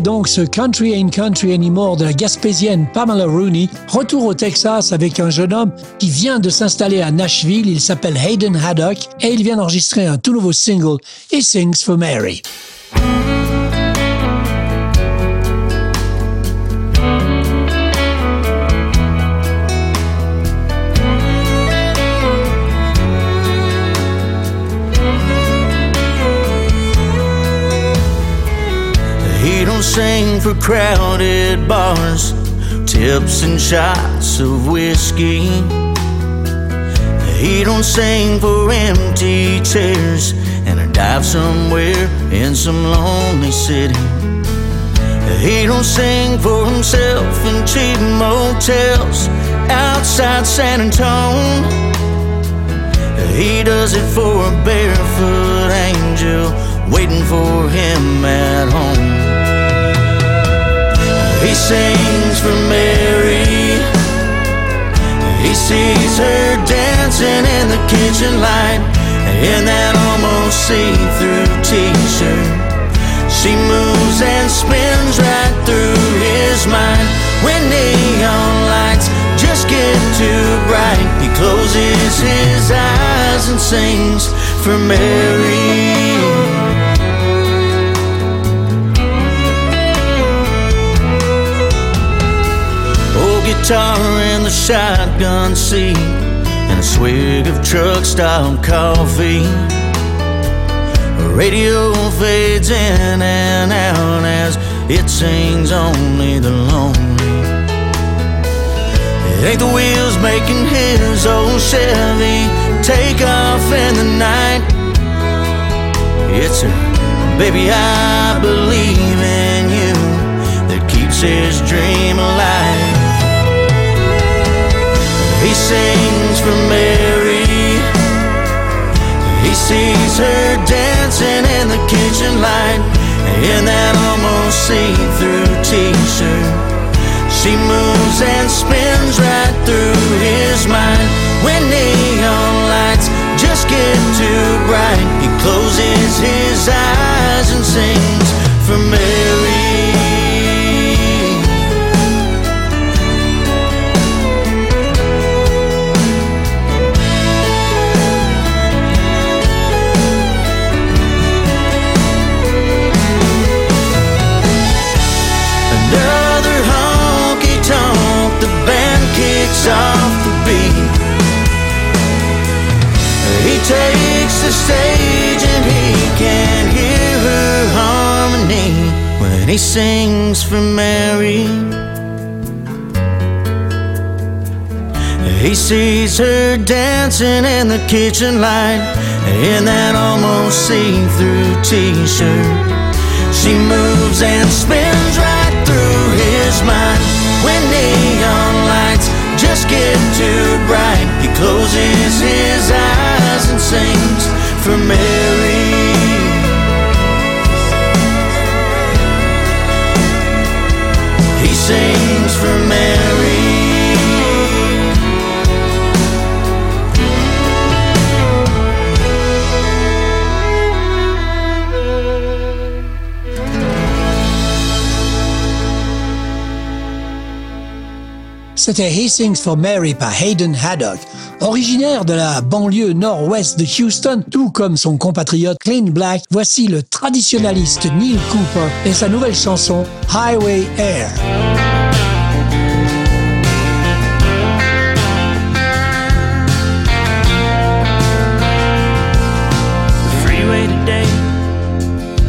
Donc 0.00 0.28
ce 0.28 0.42
Country 0.42 0.94
Ain't 0.94 1.10
Country 1.10 1.52
Anymore 1.52 1.96
de 1.96 2.04
la 2.04 2.12
Gaspésienne 2.12 2.86
Pamela 2.92 3.26
Rooney, 3.26 3.68
retour 3.88 4.24
au 4.26 4.34
Texas 4.34 4.92
avec 4.92 5.18
un 5.18 5.30
jeune 5.30 5.52
homme 5.52 5.72
qui 5.98 6.08
vient 6.08 6.38
de 6.38 6.50
s'installer 6.50 7.00
à 7.00 7.10
Nashville. 7.10 7.68
Il 7.68 7.80
s'appelle 7.80 8.16
Hayden 8.16 8.56
Haddock 8.56 8.98
et 9.20 9.28
il 9.28 9.42
vient 9.42 9.56
d'enregistrer 9.56 10.06
un 10.06 10.18
tout 10.18 10.32
nouveau 10.32 10.52
single, 10.52 10.98
He 11.32 11.42
Sings 11.42 11.82
for 11.82 11.98
Mary. 11.98 12.42
Don't 29.78 29.84
sing 29.84 30.40
for 30.40 30.60
crowded 30.60 31.68
bars, 31.68 32.32
tips 32.84 33.44
and 33.44 33.60
shots 33.60 34.40
of 34.40 34.66
whiskey. 34.66 35.46
He 37.38 37.62
don't 37.62 37.84
sing 37.84 38.40
for 38.40 38.72
empty 38.72 39.60
chairs 39.60 40.32
and 40.66 40.80
a 40.80 40.92
dive 40.92 41.24
somewhere 41.24 42.08
in 42.32 42.56
some 42.56 42.82
lonely 42.82 43.52
city. 43.52 43.94
He 45.38 45.64
don't 45.66 45.84
sing 45.84 46.40
for 46.40 46.66
himself 46.66 47.46
in 47.46 47.64
cheap 47.64 48.00
motels 48.18 49.28
outside 49.70 50.44
San 50.44 50.80
Antonio. 50.80 51.68
He 53.32 53.62
does 53.62 53.94
it 53.94 54.08
for 54.12 54.48
a 54.48 54.64
barefoot 54.64 55.70
angel 55.70 56.50
waiting 56.90 57.22
for 57.26 57.68
him 57.70 58.24
at 58.24 58.72
home. 58.72 59.27
He 61.40 61.54
sings 61.54 62.40
for 62.40 62.56
Mary. 62.68 63.78
He 65.42 65.54
sees 65.54 66.18
her 66.18 66.56
dancing 66.66 67.44
in 67.56 67.64
the 67.70 67.80
kitchen 67.86 68.40
light 68.40 68.82
in 69.40 69.64
that 69.64 69.94
almost 69.94 70.66
see-through 70.66 71.46
t-shirt. 71.62 72.68
She 73.30 73.54
moves 73.54 74.18
and 74.20 74.50
spins 74.50 75.14
right 75.22 75.54
through 75.62 75.94
his 76.18 76.66
mind 76.66 77.06
when 77.46 77.62
neon 77.70 78.54
lights 78.66 79.06
just 79.38 79.68
get 79.70 79.94
too 80.18 80.44
bright. 80.66 81.06
He 81.22 81.28
closes 81.38 82.18
his 82.18 82.70
eyes 82.72 83.48
and 83.48 83.60
sings 83.60 84.26
for 84.64 84.76
Mary. 84.76 86.17
Guitar 93.68 94.22
in 94.34 94.44
the 94.44 94.50
shotgun 94.50 95.54
seat 95.54 95.94
and 95.94 96.80
a 96.80 96.82
swig 96.82 97.46
of 97.46 97.62
truck 97.62 98.02
stop 98.02 98.64
coffee. 98.64 99.44
Radio 101.36 101.92
fades 102.18 102.70
in 102.70 103.20
and 103.20 103.70
out 103.70 104.24
as 104.24 104.56
it 104.88 105.06
sings 105.10 105.70
only 105.70 106.38
the 106.38 106.50
lonely. 106.50 107.36
It 109.36 109.44
ain't 109.44 109.60
the 109.60 109.70
wheels 109.70 110.16
making 110.22 110.64
his 110.64 111.26
old 111.26 111.60
Chevy 111.60 112.48
take 112.82 113.20
off 113.20 113.70
in 113.70 113.94
the 114.00 114.08
night. 114.16 114.64
It's 116.32 116.62
a 116.62 116.68
baby, 117.36 117.68
I 117.70 118.38
believe 118.40 119.20
in 119.44 119.68
you 119.68 119.92
that 120.68 120.88
keeps 120.88 121.20
his 121.20 121.60
dream 121.68 122.18
alive. 122.18 122.87
He 125.42 125.54
sings 125.54 126.40
for 126.40 126.56
Mary. 126.68 127.46
He 129.42 129.54
sees 129.54 130.18
her 130.18 130.56
dancing 130.66 131.44
in 131.58 131.68
the 131.68 131.80
kitchen 131.86 132.42
light 132.42 132.82
in 133.42 133.64
that 133.64 133.94
almost 134.08 134.66
see-through 134.66 135.48
t-shirt. 135.62 136.48
She 137.30 137.54
moves 137.54 138.18
and 138.20 138.50
spins 138.50 139.14
right 139.20 139.56
through 139.62 139.94
his 140.18 140.66
mind 140.66 141.06
when 141.46 141.62
neon 141.70 142.54
lights 142.68 143.06
just 143.38 143.68
get 143.68 143.98
too 144.18 144.44
bright. 144.66 145.06
He 145.22 145.28
closes 145.40 146.18
his 146.18 146.68
eyes 146.68 147.48
and 147.54 147.64
sings 147.64 148.28
for 148.66 148.78
Mary. 148.90 149.57
Takes 173.68 174.36
the 174.40 174.52
stage 174.64 175.42
and 175.52 175.62
he 175.68 175.92
can 176.16 176.62
hear 176.72 177.12
her 177.28 177.58
harmony 177.76 178.72
when 179.20 179.46
he 179.46 179.58
sings 179.58 180.42
for 180.42 180.60
Mary. 180.60 181.44
He 185.44 185.54
sees 185.54 186.16
her 186.16 186.56
dancing 186.56 187.44
in 187.44 187.68
the 187.68 187.78
kitchen 187.88 188.40
light 188.40 188.80
in 189.52 189.66
that 189.66 189.94
almost 189.94 190.66
see-through 190.66 191.52
t-shirt. 191.60 192.48
She 193.36 193.52
moves 193.52 194.24
and 194.24 194.48
spins 194.48 195.14
right 195.20 195.56
through 195.68 196.04
his 196.16 196.56
mind 196.64 197.04
when 197.44 197.60
neon 197.68 198.54
lights 198.72 199.08
just 199.36 199.68
get 199.68 199.96
too 200.16 200.56
bright. 200.66 201.06
He 201.20 201.28
closes 201.36 202.07
for 204.68 204.76
Mary. 204.76 205.64
He 211.42 211.54
sings 211.54 212.36
for 212.36 212.54
Mary. 212.68 213.68
C'était 228.54 228.90
He 228.90 229.08
Sings 229.08 229.40
for 229.40 229.56
Mary 229.56 229.94
par 229.94 230.12
Hayden 230.12 230.52
Haddock. 230.52 230.98
Originaire 231.40 232.04
de 232.04 232.14
la 232.14 232.40
banlieue 232.40 232.92
nord-ouest 232.92 233.58
de 233.58 233.64
Houston, 233.64 234.24
tout 234.28 234.50
comme 234.50 234.76
son 234.76 234.96
compatriote 234.96 235.58
Clean 235.60 235.84
Black, 235.84 236.22
voici 236.30 236.66
le 236.66 236.82
traditionnaliste 236.82 237.86
Neil 237.92 238.18
Cooper 238.30 238.68
et 238.84 238.92
sa 238.92 239.08
nouvelle 239.08 239.34
chanson 239.34 239.84
Highway 240.12 240.66
Air. 240.78 241.08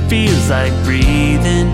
Feels 0.10 0.50
like 0.50 0.74
breathing. 0.84 1.70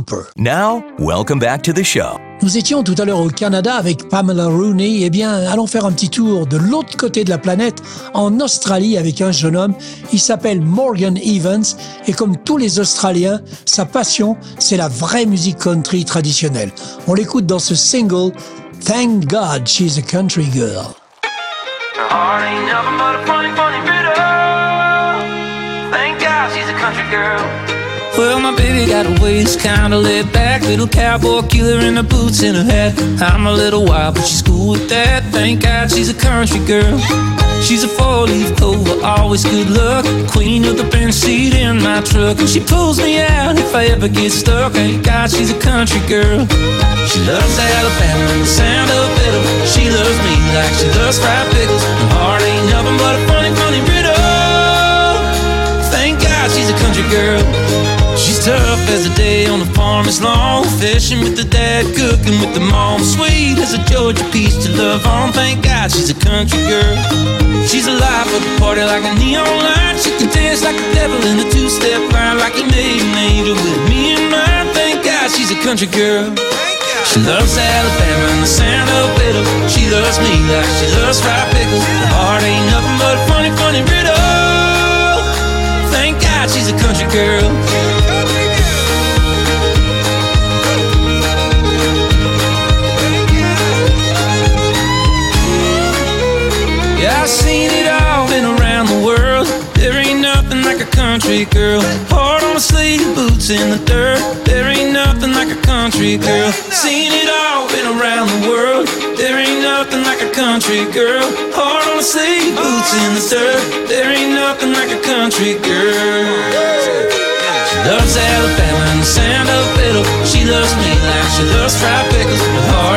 Cooper. 0.00 0.30
Now, 0.36 0.82
welcome 0.98 1.38
back 1.38 1.62
to 1.64 1.72
the 1.72 1.82
show. 1.82 2.18
Nous 2.42 2.56
étions 2.56 2.82
tout 2.82 2.94
à 2.96 3.04
l'heure 3.04 3.20
au 3.20 3.28
Canada 3.28 3.74
avec 3.74 4.08
Pamela 4.08 4.46
Rooney. 4.46 5.02
Eh 5.02 5.10
bien, 5.10 5.30
allons 5.30 5.66
faire 5.66 5.84
un 5.84 5.92
petit 5.92 6.08
tour 6.08 6.46
de 6.46 6.56
l'autre 6.56 6.96
côté 6.96 7.22
de 7.22 7.28
la 7.28 7.36
planète, 7.36 7.82
en 8.14 8.40
Australie, 8.40 8.96
avec 8.96 9.20
un 9.20 9.30
jeune 9.30 9.56
homme. 9.56 9.74
Il 10.10 10.18
s'appelle 10.18 10.62
Morgan 10.62 11.18
Evans. 11.18 11.64
Et 12.06 12.14
comme 12.14 12.38
tous 12.38 12.56
les 12.56 12.80
Australiens, 12.80 13.42
sa 13.66 13.84
passion, 13.84 14.38
c'est 14.58 14.78
la 14.78 14.88
vraie 14.88 15.26
musique 15.26 15.58
country 15.58 16.06
traditionnelle. 16.06 16.72
On 17.06 17.12
l'écoute 17.12 17.44
dans 17.44 17.58
ce 17.58 17.74
single, 17.74 18.32
Thank 18.82 19.26
God 19.26 19.66
She's 19.66 19.98
a 19.98 20.02
Country 20.02 20.46
Girl. 20.50 20.94
Thank 25.92 26.20
God 26.20 26.50
she's 26.54 26.68
a 26.68 26.78
country 26.78 27.04
girl. 27.10 27.79
Well, 28.20 28.38
my 28.38 28.54
baby 28.54 28.84
got 28.84 29.06
a 29.06 29.16
waist 29.22 29.60
kinda 29.60 29.96
laid 29.96 30.30
back, 30.30 30.60
little 30.60 30.86
cowboy 30.86 31.40
killer 31.48 31.80
in 31.80 31.94
the 31.94 32.02
boots 32.02 32.42
in 32.42 32.54
her 32.54 32.64
hat. 32.64 32.92
I'm 33.22 33.46
a 33.46 33.52
little 33.62 33.86
wild, 33.86 34.16
but 34.16 34.26
she's 34.26 34.42
cool 34.42 34.72
with 34.72 34.90
that. 34.90 35.24
Thank 35.32 35.62
God 35.62 35.90
she's 35.90 36.10
a 36.10 36.18
country 36.28 36.60
girl. 36.66 37.00
She's 37.62 37.82
a 37.82 37.88
four-leaf 37.88 38.56
clover, 38.58 39.02
always 39.02 39.42
good 39.42 39.70
luck. 39.70 40.04
Queen 40.28 40.66
of 40.66 40.76
the 40.76 40.84
bench 40.84 41.14
seat 41.14 41.54
in 41.54 41.80
my 41.82 42.02
truck, 42.02 42.38
and 42.38 42.46
she 42.46 42.60
pulls 42.60 42.98
me 43.00 43.22
out 43.22 43.58
if 43.58 43.74
I 43.74 43.86
ever 43.86 44.08
get 44.08 44.32
stuck. 44.32 44.74
Thank 44.74 45.02
God 45.02 45.30
she's 45.30 45.50
a 45.50 45.58
country 45.58 46.02
girl. 46.06 46.44
She 47.08 47.20
loves 47.24 47.56
Alabama 47.56 48.26
and 48.36 48.42
the 48.44 48.52
sound 48.60 48.90
of 48.90 49.08
fiddle. 49.16 49.44
She 49.64 49.88
loves 49.88 50.18
me 50.28 50.36
like 50.52 50.72
she 50.76 50.88
loves 51.00 51.18
fried 51.18 51.48
pickles. 51.56 51.84
Her 51.84 52.08
heart 52.20 52.42
ain't 52.42 52.68
nothing 52.68 52.98
but 53.00 53.16
a 53.16 53.20
funny, 53.32 53.52
funny 53.56 53.80
riddle. 53.88 54.12
Thank 55.88 56.20
God 56.20 56.50
she's 56.52 56.68
a 56.68 56.76
country 56.84 57.08
girl. 57.08 57.69
She's 58.20 58.44
tough 58.44 58.84
as 58.92 59.06
a 59.06 59.14
day 59.16 59.46
on 59.46 59.60
the 59.60 59.70
farm 59.72 60.06
is 60.06 60.20
long. 60.22 60.64
Fishing 60.78 61.20
with 61.20 61.36
the 61.36 61.44
dad, 61.44 61.88
cooking 61.96 62.36
with 62.40 62.52
the 62.52 62.60
mom. 62.60 63.00
Sweet 63.00 63.56
as 63.58 63.72
a 63.72 63.80
Georgia 63.88 64.22
peach 64.30 64.56
to 64.64 64.70
love 64.76 65.06
on. 65.06 65.32
Thank 65.32 65.64
God 65.64 65.90
she's 65.90 66.10
a 66.10 66.14
country 66.14 66.60
girl. 66.68 66.96
She's 67.66 67.86
alive 67.86 68.26
for 68.28 68.40
the 68.40 68.52
party 68.60 68.84
like 68.84 69.04
a 69.04 69.14
neon 69.16 69.46
light. 69.46 69.96
She 69.96 70.12
can 70.20 70.28
dance 70.32 70.62
like 70.62 70.76
a 70.76 70.86
devil 70.92 71.20
in 71.24 71.40
a 71.40 71.46
two-step 71.50 72.12
line, 72.12 72.38
like 72.38 72.54
he 72.54 72.64
made 72.64 73.00
an 73.00 73.16
angel 73.16 73.56
with 73.56 73.80
me 73.88 74.12
in 74.12 74.30
mind. 74.30 74.68
Thank 74.76 75.04
God 75.04 75.30
she's 75.30 75.50
a 75.50 75.58
country 75.64 75.88
girl. 75.88 76.28
She 77.08 77.18
loves 77.24 77.56
Alabama 77.56 78.26
and 78.36 78.42
the 78.44 78.46
sound 78.46 78.88
of 78.90 79.16
fiddle. 79.18 79.44
She 79.66 79.88
loves 79.90 80.20
me 80.20 80.32
like 80.52 80.68
she 80.78 80.86
loves 81.00 81.20
fried 81.20 81.48
pickles. 81.56 81.82
Her 81.82 82.10
heart 82.14 82.42
ain't 82.44 82.66
nothing 82.70 82.96
but 83.00 83.16
a 83.16 83.22
funny, 83.26 83.50
funny 83.56 83.82
riddle. 83.82 84.14
Thank 85.90 86.22
God 86.22 86.48
she's 86.48 86.68
a 86.70 86.76
country 86.78 87.08
girl. 87.10 87.44
Seen 97.30 97.70
it 97.70 97.86
all, 97.86 98.26
been 98.26 98.44
around 98.44 98.90
the 98.90 99.00
world. 99.06 99.46
There 99.78 99.94
ain't 99.94 100.20
nothing 100.20 100.62
like 100.62 100.82
a 100.82 100.90
country 100.90 101.44
girl. 101.46 101.80
Heart 102.10 102.42
on 102.42 102.54
the 102.54 102.60
sleeve, 102.60 103.06
boots 103.14 103.50
in 103.50 103.70
the 103.70 103.78
dirt. 103.86 104.18
There 104.44 104.66
ain't 104.66 104.92
nothing 104.92 105.32
like 105.32 105.48
a 105.48 105.60
country 105.62 106.18
girl. 106.18 106.50
Seen 106.74 107.14
it 107.14 107.30
all, 107.30 107.70
been 107.70 107.86
around 107.86 108.26
the 108.34 108.50
world. 108.50 108.86
There 109.16 109.38
ain't 109.38 109.62
nothing 109.62 110.02
like 110.02 110.20
a 110.20 110.30
country 110.34 110.90
girl. 110.90 111.22
Heart 111.54 111.86
on 111.86 111.96
the 112.02 112.02
sleeve, 112.02 112.50
boots 112.58 112.92
in 112.98 113.10
the 113.14 113.24
dirt. 113.30 113.62
There 113.86 114.10
ain't 114.10 114.34
nothing 114.34 114.74
like 114.74 114.90
a 114.90 115.00
country 115.06 115.54
girl. 115.62 116.34
She 117.70 117.78
loves 117.86 118.18
Alabama 118.18 118.82
and 118.90 119.00
the 119.00 119.06
sound 119.06 119.48
of 119.48 119.62
fiddle. 119.78 120.06
She 120.26 120.42
loves 120.42 120.74
me 120.82 120.90
like 120.98 121.28
she 121.38 121.44
loves 121.54 121.78
fried 121.78 122.10
pickles. 122.10 122.42
Her 122.74 122.89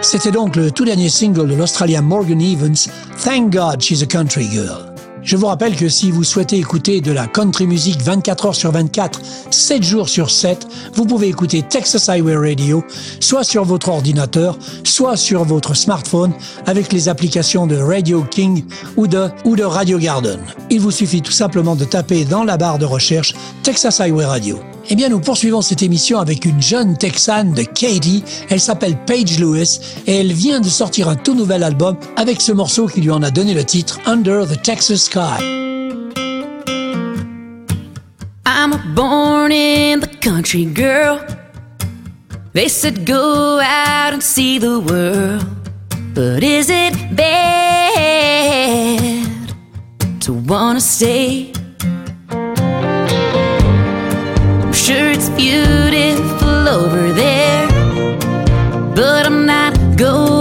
C'était 0.00 0.30
donc 0.30 0.56
le 0.56 0.70
tout 0.70 0.84
dernier 0.84 1.10
single 1.10 1.48
de 1.48 1.54
l'Australien 1.54 2.00
Morgan 2.00 2.40
Evans, 2.40 2.88
Thank 3.22 3.52
God 3.52 3.82
She's 3.82 4.02
a 4.02 4.06
Country 4.06 4.48
Girl. 4.50 4.87
Je 5.28 5.36
vous 5.36 5.44
rappelle 5.44 5.76
que 5.76 5.90
si 5.90 6.10
vous 6.10 6.24
souhaitez 6.24 6.56
écouter 6.56 7.02
de 7.02 7.12
la 7.12 7.26
country 7.26 7.66
music 7.66 8.00
24 8.00 8.46
heures 8.46 8.54
sur 8.54 8.72
24, 8.72 9.20
7 9.50 9.82
jours 9.82 10.08
sur 10.08 10.30
7, 10.30 10.66
vous 10.94 11.04
pouvez 11.04 11.28
écouter 11.28 11.60
Texas 11.60 12.08
Highway 12.08 12.34
Radio, 12.34 12.82
soit 13.20 13.44
sur 13.44 13.66
votre 13.66 13.90
ordinateur, 13.90 14.58
soit 14.84 15.18
sur 15.18 15.44
votre 15.44 15.76
smartphone 15.76 16.32
avec 16.64 16.94
les 16.94 17.10
applications 17.10 17.66
de 17.66 17.76
Radio 17.76 18.22
King 18.22 18.64
ou 18.96 19.06
de, 19.06 19.28
ou 19.44 19.54
de 19.54 19.64
Radio 19.64 19.98
Garden. 19.98 20.40
Il 20.70 20.80
vous 20.80 20.90
suffit 20.90 21.20
tout 21.20 21.30
simplement 21.30 21.76
de 21.76 21.84
taper 21.84 22.24
dans 22.24 22.44
la 22.44 22.56
barre 22.56 22.78
de 22.78 22.86
recherche 22.86 23.34
Texas 23.62 24.00
Highway 24.00 24.24
Radio. 24.24 24.58
Eh 24.90 24.96
bien, 24.96 25.10
nous 25.10 25.20
poursuivons 25.20 25.60
cette 25.60 25.82
émission 25.82 26.18
avec 26.18 26.46
une 26.46 26.62
jeune 26.62 26.96
Texane 26.96 27.52
de 27.52 27.62
Katy. 27.62 28.24
Elle 28.48 28.60
s'appelle 28.60 28.96
Paige 29.04 29.38
Lewis 29.38 29.80
et 30.06 30.20
elle 30.20 30.32
vient 30.32 30.60
de 30.60 30.68
sortir 30.68 31.10
un 31.10 31.16
tout 31.16 31.34
nouvel 31.34 31.62
album 31.62 31.98
avec 32.16 32.40
ce 32.40 32.52
morceau 32.52 32.86
qui 32.86 33.02
lui 33.02 33.10
en 33.10 33.22
a 33.22 33.30
donné 33.30 33.52
le 33.52 33.64
titre 33.64 33.98
Under 34.06 34.46
the 34.46 34.62
Texas 34.62 35.10
I'm 38.46 38.72
a 38.72 38.78
born 38.94 39.50
in 39.50 39.98
the 39.98 40.06
country 40.06 40.64
girl. 40.64 41.26
They 42.52 42.68
said 42.68 43.04
go 43.04 43.58
out 43.58 44.12
and 44.12 44.22
see 44.22 44.58
the 44.58 44.78
world. 44.78 45.44
But 46.14 46.44
is 46.44 46.70
it 46.70 46.94
bad 47.16 48.00
to 50.20 50.34
wanna 50.34 50.80
stay? 50.80 51.52
I'm 54.62 54.72
sure 54.72 55.10
it's 55.10 55.30
beautiful 55.30 56.68
over 56.68 57.12
there. 57.12 57.66
But 58.94 59.26
I'm 59.26 59.46
not 59.46 59.96
going 59.96 60.37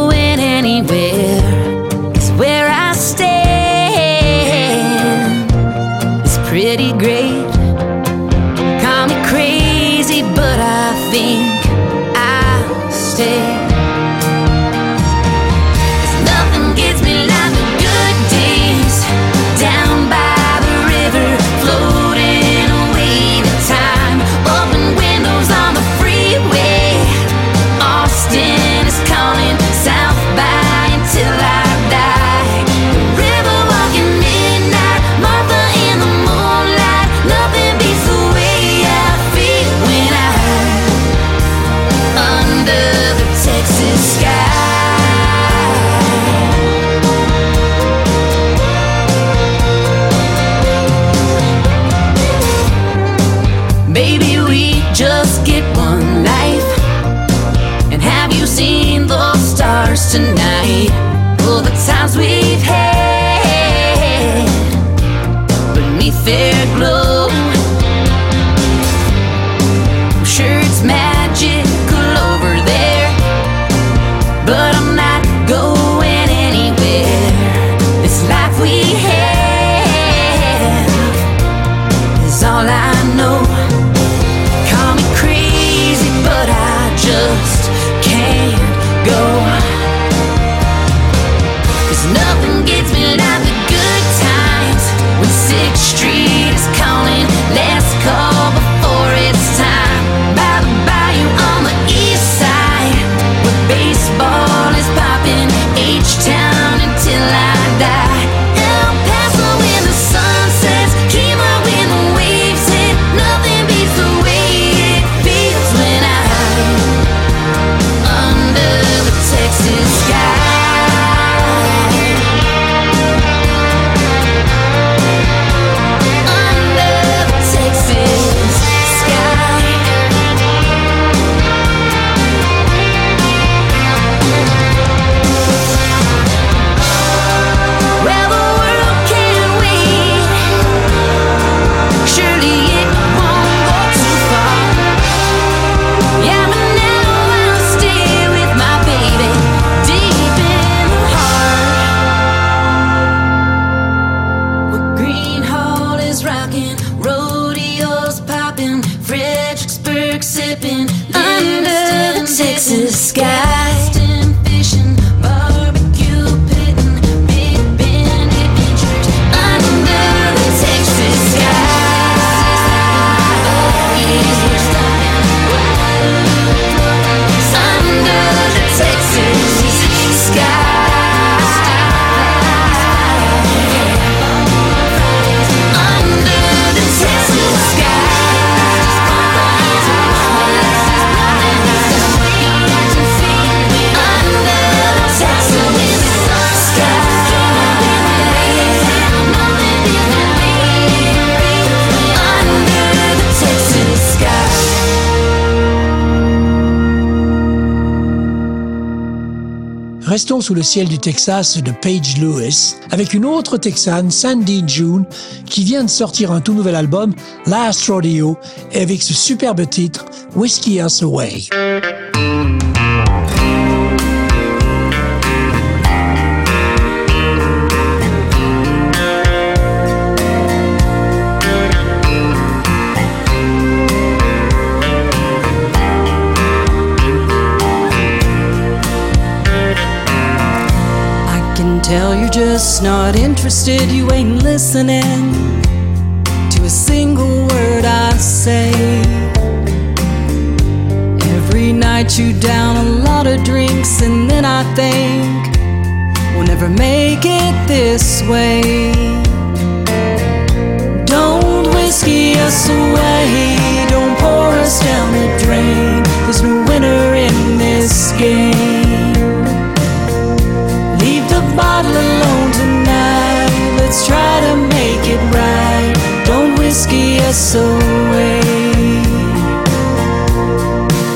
sous 210.47 210.53
le 210.53 210.63
ciel 210.63 210.87
du 210.87 210.97
Texas 210.97 211.57
de 211.61 211.71
Paige 211.71 212.17
Lewis 212.21 212.75
avec 212.91 213.13
une 213.13 213.25
autre 213.25 213.57
Texane, 213.57 214.09
Sandy 214.09 214.63
June, 214.65 215.03
qui 215.45 215.65
vient 215.65 215.83
de 215.83 215.89
sortir 215.89 216.31
un 216.31 216.39
tout 216.39 216.53
nouvel 216.53 216.75
album, 216.75 217.13
Last 217.47 217.85
Rodeo, 217.89 218.37
avec 218.73 219.03
ce 219.03 219.13
superbe 219.13 219.69
titre, 219.69 220.05
Whiskey 220.37 220.81
Us 220.81 221.03
Away. 221.03 221.43
Just 242.57 242.81
not 242.81 243.15
interested, 243.15 243.83
you 243.91 244.11
ain't 244.11 244.41
listening 244.41 245.31
to 246.49 246.59
a 246.63 246.69
single 246.69 247.45
word 247.53 247.85
I 247.85 248.09
say. 248.17 248.71
Every 251.37 251.71
night 251.71 252.17
you 252.17 252.33
down 252.39 252.77
a 252.77 252.89
lot 253.05 253.27
of 253.27 253.43
drinks, 253.43 254.01
and 254.01 254.27
then 254.27 254.43
I 254.43 254.63
think 254.73 255.55
we'll 256.33 256.47
never 256.47 256.67
make 256.67 257.25
it 257.25 257.55
this 257.67 258.23
way. 258.23 258.91
Don't 261.05 261.67
whiskey 261.75 262.33
us 262.39 262.69
away, 262.69 263.85
don't 263.87 264.17
pour 264.17 264.49
us 264.63 264.81
down 264.81 265.07
the 265.13 265.27
drain. 265.45 266.01
There's 266.25 266.41
no 266.41 266.65
winner 266.67 267.13
in 267.13 267.59
this 267.59 268.13
game. 268.13 268.56
Us 277.37 277.53
away. 277.53 278.39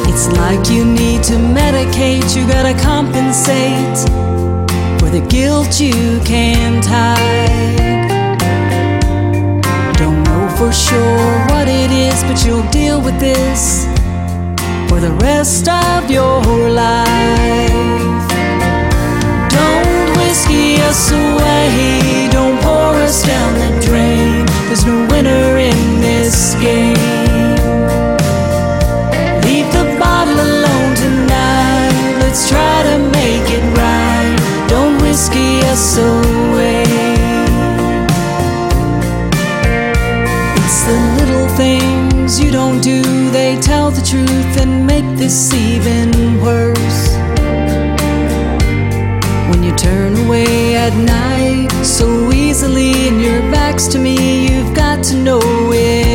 It's 0.10 0.28
like 0.38 0.70
you 0.70 0.86
need 0.86 1.24
to 1.24 1.34
medicate, 1.34 2.36
you 2.36 2.48
gotta 2.48 2.76
compensate 2.80 3.98
for 5.00 5.10
the 5.10 5.26
guilt 5.30 5.80
you 5.80 6.20
can't 6.24 6.86
hide. 6.86 8.08
Don't 9.98 10.22
know 10.24 10.48
for 10.60 10.72
sure 10.72 11.32
what 11.52 11.68
it 11.68 11.90
is, 11.90 12.24
but 12.28 12.46
you'll 12.46 12.70
deal 12.70 13.02
with 13.02 13.20
this 13.20 13.86
for 14.90 15.00
the 15.00 15.14
rest 15.24 15.68
of 15.68 16.12
your 16.12 16.70
life. 16.70 18.28
Don't 19.58 20.18
whiskey 20.20 20.76
us 20.90 21.12
away, 21.12 22.30
don't 22.32 22.62
pour 22.62 22.94
us 23.08 23.24
down 23.26 23.52
the 23.56 23.88
drain. 23.88 24.31
There's 24.72 24.86
no 24.86 25.06
winner 25.08 25.58
in 25.58 26.00
this 26.00 26.56
game. 26.56 26.96
Leave 29.44 29.68
the 29.74 29.98
bottle 30.00 30.40
alone 30.40 30.96
tonight. 30.96 32.20
Let's 32.22 32.48
try 32.48 32.84
to 32.84 32.98
make 33.12 33.48
it 33.52 33.66
right. 33.76 34.68
Don't 34.70 35.02
whiskey 35.02 35.60
us 35.64 35.98
away. 35.98 36.84
It's 40.56 40.84
the 40.86 41.00
little 41.20 41.50
things 41.58 42.40
you 42.40 42.50
don't 42.50 42.80
do, 42.80 43.02
they 43.32 43.60
tell 43.60 43.92
the 43.92 44.02
truth 44.02 44.58
and 44.58 44.88
make 44.88 45.18
this 45.18 45.54
even 45.54 46.40
worse. 46.40 47.10
When 49.50 49.64
you 49.64 49.76
turn 49.76 50.16
away 50.26 50.78
at 50.78 50.94
night 50.96 51.70
so 51.84 52.32
easily 52.32 53.10
and 53.10 53.22
your 53.22 53.42
back's 53.52 53.88
to 53.90 54.00
me, 54.00 54.51
to 55.04 55.16
know 55.16 55.40
it 55.74 56.11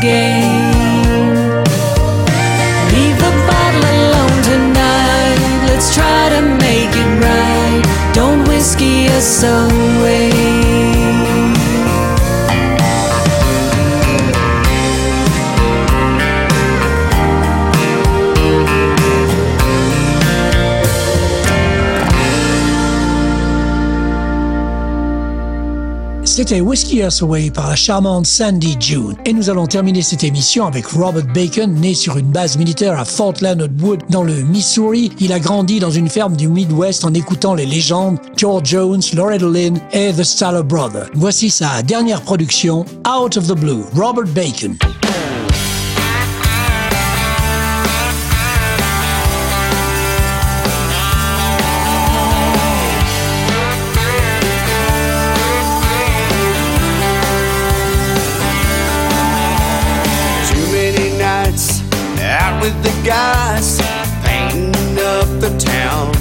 this 0.00 0.27
C'était 26.48 26.62
Whiskey 26.62 27.06
Us 27.06 27.20
Away 27.20 27.50
par 27.50 27.68
la 27.68 27.76
charmante 27.76 28.24
Sandy 28.24 28.74
June. 28.80 29.14
Et 29.26 29.34
nous 29.34 29.50
allons 29.50 29.66
terminer 29.66 30.00
cette 30.00 30.24
émission 30.24 30.66
avec 30.66 30.86
Robert 30.86 31.26
Bacon, 31.34 31.70
né 31.74 31.92
sur 31.92 32.16
une 32.16 32.30
base 32.30 32.56
militaire 32.56 32.98
à 32.98 33.04
Fort 33.04 33.34
Leonard 33.42 33.68
Wood 33.82 34.00
dans 34.08 34.24
le 34.24 34.32
Missouri. 34.44 35.12
Il 35.20 35.34
a 35.34 35.40
grandi 35.40 35.78
dans 35.78 35.90
une 35.90 36.08
ferme 36.08 36.38
du 36.38 36.48
Midwest 36.48 37.04
en 37.04 37.12
écoutant 37.12 37.52
les 37.52 37.66
légendes 37.66 38.18
George 38.34 38.64
Jones, 38.64 39.02
Loretta 39.12 39.44
Lynn 39.44 39.78
et 39.92 40.10
The 40.10 40.22
Stellar 40.22 40.64
Brothers. 40.64 41.10
Voici 41.12 41.50
sa 41.50 41.82
dernière 41.82 42.22
production, 42.22 42.86
Out 43.06 43.36
of 43.36 43.46
the 43.46 43.54
Blue, 43.54 43.84
Robert 43.94 44.32
Bacon. 44.32 44.74
Out 62.48 62.62
with 62.62 62.82
the 62.82 62.94
guys, 63.06 63.80
painting 64.24 64.98
up 64.98 65.28
the 65.40 65.52
town. 65.58 66.12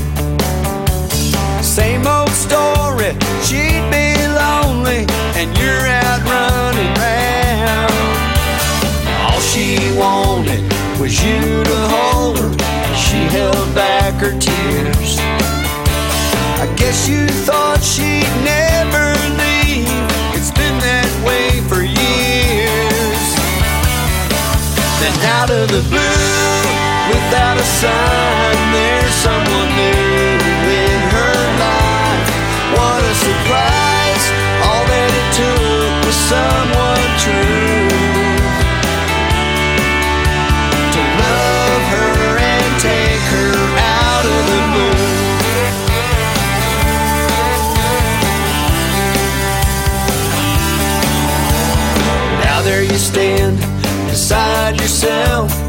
Same 1.63 2.05
old 2.07 2.29
story, 2.29 3.11
she'd 3.45 3.85
be 3.91 4.07
lonely, 4.43 5.05
and 5.39 5.47
you're 5.57 5.87
out 6.03 6.21
running 6.33 6.93
round. 7.05 7.93
All 9.23 9.39
she 9.39 9.77
wanted 9.97 10.61
was 10.99 11.13
you 11.23 11.63
to 11.63 11.77
hold 11.95 12.37
her, 12.39 12.51
she 12.95 13.19
held 13.37 13.75
back 13.75 14.13
her 14.15 14.33
tears. 14.39 15.17
I 16.63 16.67
guess 16.75 17.07
you 17.07 17.27
thought 17.47 17.81
she'd 17.81 18.33
never 18.43 19.06
out 25.23 25.49
of 25.49 25.67
the 25.69 25.81
blue, 25.89 27.09
without 27.09 27.57
a 27.57 27.63
sign, 27.63 28.66
yourself. 54.87 55.66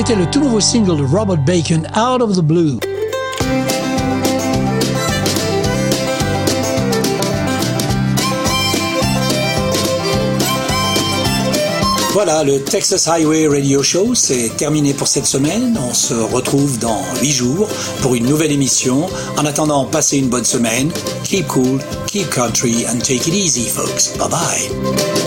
C'était 0.00 0.14
le 0.14 0.30
tout 0.30 0.38
nouveau 0.38 0.60
single 0.60 0.96
de 0.96 1.04
Robert 1.04 1.38
Bacon, 1.38 1.84
Out 1.96 2.22
of 2.22 2.36
the 2.36 2.40
Blue. 2.40 2.78
Voilà, 12.12 12.44
le 12.44 12.62
Texas 12.62 13.08
Highway 13.08 13.48
Radio 13.48 13.82
Show, 13.82 14.14
c'est 14.14 14.56
terminé 14.56 14.94
pour 14.94 15.08
cette 15.08 15.26
semaine. 15.26 15.76
On 15.90 15.92
se 15.92 16.14
retrouve 16.14 16.78
dans 16.78 17.02
8 17.20 17.32
jours 17.32 17.68
pour 18.00 18.14
une 18.14 18.26
nouvelle 18.26 18.52
émission. 18.52 19.08
En 19.36 19.44
attendant, 19.46 19.84
passez 19.84 20.18
une 20.18 20.28
bonne 20.28 20.44
semaine. 20.44 20.92
Keep 21.24 21.48
cool, 21.48 21.80
keep 22.06 22.30
country, 22.30 22.86
and 22.86 23.00
take 23.00 23.26
it 23.26 23.34
easy, 23.34 23.68
folks. 23.68 24.16
Bye 24.16 24.28
bye. 24.28 25.17